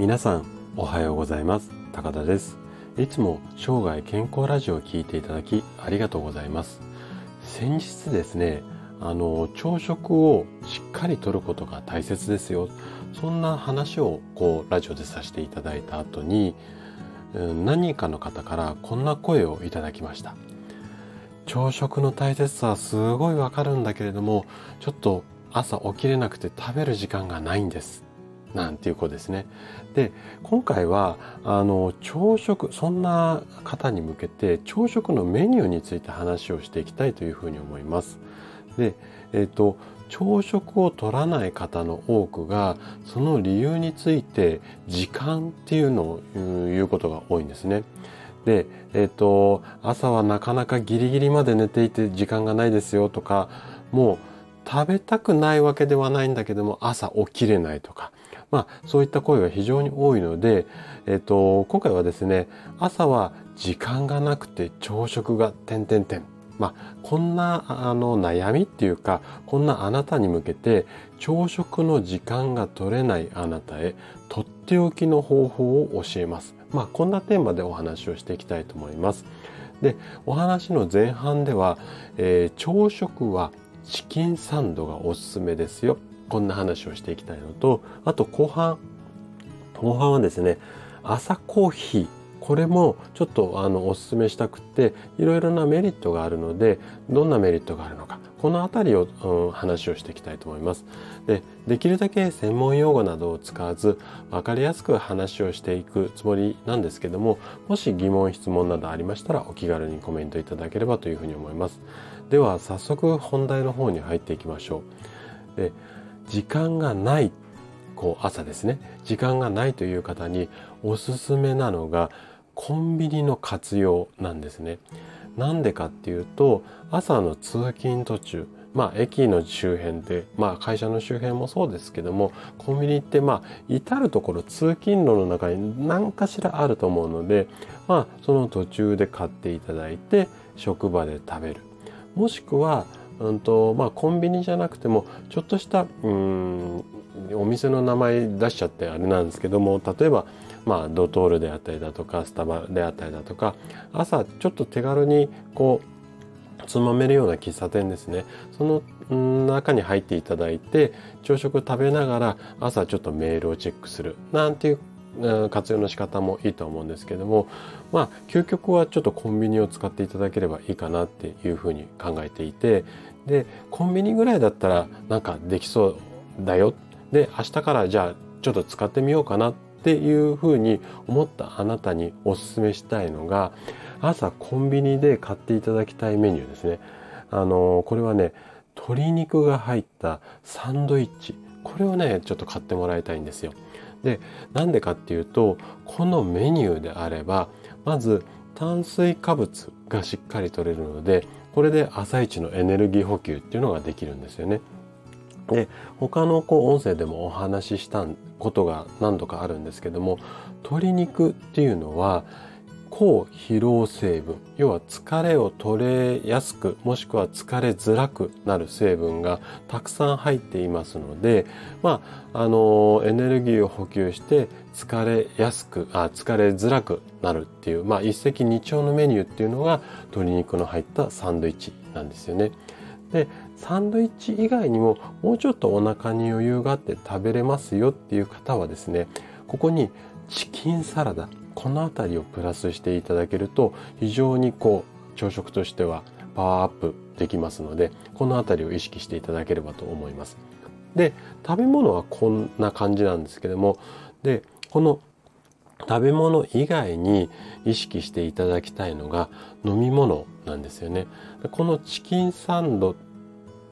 [0.00, 0.46] 皆さん
[0.78, 1.70] おはようございます。
[1.92, 2.56] 高田です。
[2.96, 6.80] いつも生涯健康ラジオを聞いていただきありがとうございます。
[7.42, 8.62] 先日ですね
[8.98, 12.70] あの朝食をしっかりとることが大切ですよ。
[13.12, 16.54] そんな話をこうラジオでさせていただいた後に
[17.34, 20.34] 何人かの方からこんな声をいただきました。
[21.44, 24.46] 朝食の大切さはすごいわかるんだけれども
[24.80, 28.08] ちょっと朝起きれなくて食べる時間がないんです。
[28.54, 29.46] なんていう子ですね。
[29.94, 38.18] で、今回は、あの、朝食、そんな方に向けて、朝食のメニューについて話をしていきたいというふうに思います。
[38.76, 38.94] で、
[39.32, 39.76] えっ、ー、と、
[40.08, 47.84] 朝食を取らない方の多くが、その理由について、時間っていうのを言うことが多いんですね。
[48.44, 53.48] で、えっ、ー、と、朝はなかなかギリギリまで寝ていて時間がないですよとか、
[53.92, 54.18] もう
[54.68, 58.12] 食べたくないわけではないんだけども、朝起きれないとか、
[58.50, 60.66] まあ、そういった声が非常に多いので、
[61.06, 62.48] えっと、今回はですね、
[62.78, 66.22] 朝は時間がなくて朝食が点々点。
[66.58, 70.84] まあ、こんなあの悩みっていうか、こんなあなたに向けて、
[71.18, 73.94] 朝食の時間が取れないあなたへ、
[74.28, 76.54] とっておきの方法を教えます。
[76.70, 79.24] まあ、こんなテーマでお話をしていきたいと思います。
[79.80, 81.78] で、お話の前半では、
[82.18, 83.52] えー、朝食は
[83.90, 85.98] チキンサンドがおすすめですよ。
[86.28, 88.78] こんな話をしていきたいのと、あと後半、
[89.74, 90.58] 後半はですね、
[91.02, 92.20] 朝コーヒー。
[92.40, 96.78] これもちょっとあのお勧めしたくっていろいろなメリットがあるので
[97.10, 100.86] どんなメリットがあるのかこの辺りを、うん、話をしていきたいと思います。
[101.26, 103.98] でできるだけ専門用語などを使わず
[104.30, 111.78] 分かりやすく話をしていくつもりなんですけどももし疑問質問などありましたらお気軽にコメントいただければというふうに思います。
[112.30, 114.82] では早速本題の方に入っていきましょ
[115.56, 115.60] う。
[115.60, 115.72] で
[116.28, 117.32] 時間がない
[117.96, 120.48] こう朝ですね時間がないという方に
[120.82, 122.10] おすすめなのが
[122.54, 124.78] コンビニの活用なんですね。
[125.36, 137.48] なんでかっていうと朝の通勤途中まあ駅の周辺でまあ会社の周辺もそうですけどもコンビニってまあ至る所通勤路の中に何かしらあると思うので
[137.88, 141.69] まあその途中で買っていただいて職場で食べる
[142.14, 142.86] もしくは
[143.20, 146.84] うんとまあ、コンビニじゃなくてもちょっとしたうん
[147.34, 150.24] お店の名前出しちゃってあれなんですけども例えば、
[150.64, 153.54] まあ、ドトールであったりだとかスタバであったりだとか
[153.92, 158.24] 朝ちょっと手軽にこうつまめるような喫茶店ですね。
[158.52, 158.82] その
[159.46, 160.92] 中に入っていただいて
[161.22, 164.14] 朝食食べながら朝ちょっとメールをチェックする。
[164.32, 164.78] なんていう
[165.50, 167.46] 活用の仕方もいいと思うんですけども
[167.92, 172.84] まあ究極はちょっとコンビニを使っていただければいいかなっていうふうに考えていて
[173.26, 175.96] でコンビニぐらいだったらなんかできそう
[176.40, 176.74] だよ
[177.12, 183.52] で明日からじゃあちょっと使ってみようかなっていうふうに思ったあなたにおすすめしたいのが
[184.00, 186.80] 朝コンビニで買っていただきたいメニューですね。
[187.30, 188.32] あのこれはね
[188.76, 191.34] 鶏肉が入ったサンドイッチ
[191.64, 193.52] これをねちょっと買ってもらいたいんですよ。
[194.02, 194.20] で
[194.52, 197.48] なんでかっていうとこのメニューであれば
[197.84, 204.60] まず炭水化物がしっかり取れるのでこれで朝一のエネルギー補給っていうのができるんですよね。
[205.48, 208.06] で他のこう音声でもお話しした
[208.38, 210.18] ことが何度かあるんですけども
[210.62, 212.24] 鶏肉っていうのは
[212.90, 221.46] 抗疲労成分要は疲れを取れやすくもしくは疲れづらくなる成分がたくさん入っていますので
[221.82, 222.02] ま
[222.34, 229.80] ああのエネルギーを補給して疲れやすくあ疲れづらくなるっていうまあ一石二鳥のメニューっていうのが
[230.10, 232.50] 鶏肉の入ったサンドイッチなんですよね。
[233.12, 239.08] でサンドイッチ以外にももうちょっとお腹に余裕があって食べれますよっていう方はですね
[239.48, 239.90] ここに
[240.28, 241.28] チキンサラダ
[241.60, 246.02] この辺りをプラスしていただけると非常にこう朝食としては
[246.34, 250.38] パワーアップできますのでこの辺りを意識していただければと思います。
[250.96, 251.12] で
[251.46, 253.78] 食べ物はこんな感じなんですけども
[254.22, 255.00] でこの
[255.86, 257.28] 食べ物以外に
[257.66, 259.28] 意識していただきたいのが
[259.62, 261.06] 飲み物なんですよね。
[261.50, 262.96] このチキンサンド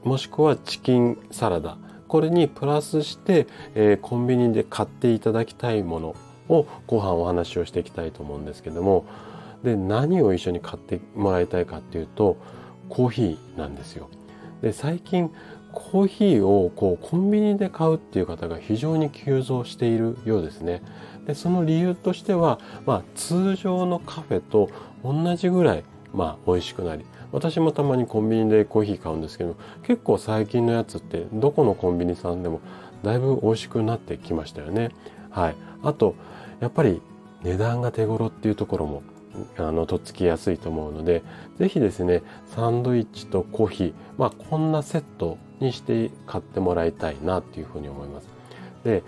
[0.03, 6.15] もしくはチキンサラダこれにプラスして、えー、コンビニで買っていただきたいもの
[6.49, 9.05] を後半お話をしていきたいと思うんですけども
[9.63, 12.37] で何を一緒に買ってもらいたいかっていうと
[12.89, 14.09] コーヒーなんですよ。
[14.61, 15.31] で最近
[15.71, 20.81] コーヒーをこうコンビニで買うっていう方が非常に急増しているようですね。
[21.27, 24.69] でその理由としては、まあ、通常のカフェと
[25.03, 32.61] 同じぐらい、まあ、美味しくなり私もたまにコンビニでコーヒー買うんですけど結構最近のやつってどこのコンビニさんでも
[33.03, 34.91] だいぶ美味しくなってきましたよね。
[35.29, 35.55] はい。
[35.83, 36.15] あと、
[36.59, 37.01] やっぱり
[37.43, 39.03] 値段が手頃っていうところも
[39.57, 41.23] あのとっつきやすいと思うので
[41.57, 48.27] 是非ですねサンドイッチとコーヒーまあこんなセットにして買ってもらいたいなっていうふうに思います。
[48.83, 49.03] で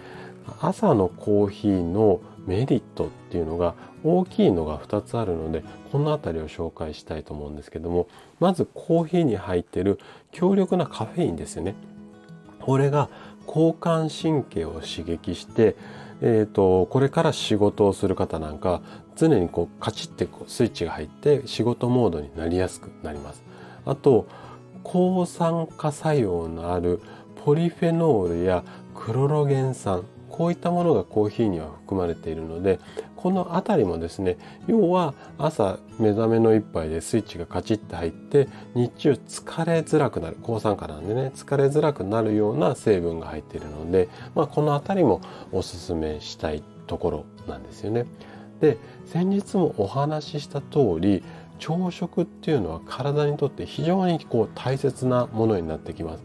[0.59, 8.07] 朝のコーヒーのメリットっていうのが大きいのが2つあるのでこの辺りを紹介したいと思うんですけども
[8.39, 9.99] まずコーヒーに入ってる
[10.31, 11.75] 強力なカフェインですよね。
[12.61, 13.09] これが
[13.47, 15.75] 交感神経を刺激して、
[16.21, 18.81] えーと、これから仕事をする方なんか
[19.15, 23.43] 常にこうカチッてこうスイッチが入って仕事モードになりやすくなります。
[23.85, 24.27] あと
[24.83, 27.01] 抗酸化作用のある
[27.43, 28.63] ポリフェノールや
[28.95, 30.03] クロロゲン酸
[30.41, 32.79] こういったものがコーヒーには含まれているので
[33.15, 45.21] この辺りもですね要は朝目覚めの一杯でスイッチがカチッて入って日中疲れづらくなる抗酸化なんでね疲れづらくなるような成分が入っているので、まあ、この辺りも
[45.51, 48.07] おすすめしたいところなんですよね。
[48.61, 51.23] で先日もお話しした通り
[51.59, 56.23] 朝食っていうのは体にとって非常にこう大切なものになってきます。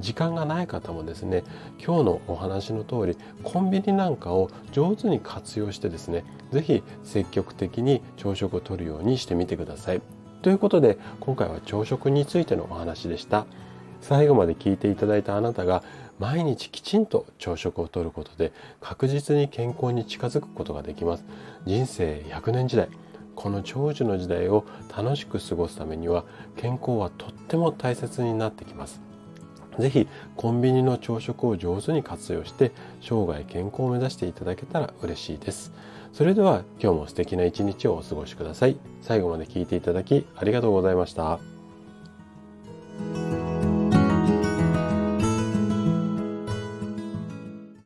[0.00, 1.44] 時間がない方もですね
[1.84, 10.02] 今日のお話の通りコンビニなんかを上手に活用してですね是非積極的に朝食をとるようにしてみてください。
[10.42, 13.46] ということで今回は朝食についてのお話でした。
[14.00, 15.82] 最後まで聞いていただいたあなたが
[16.18, 18.52] 毎日きちんと朝食をとることで
[18.82, 21.24] 確実に健康に近づくことができます。
[21.64, 22.88] 人生100年時代
[23.34, 24.64] この長寿の時代を
[24.96, 26.24] 楽しく過ごすためには
[26.56, 29.00] 健康はとっても大切になってきます。
[29.78, 35.72] ぜひコンビニの朝食を上手に活用して生涯健康を目指していただけたら嬉しいです。
[36.12, 38.76] それでは今日も素敵な一日をお過ごしください。
[39.02, 41.53] 最後まで聴いていただきありがとうございました。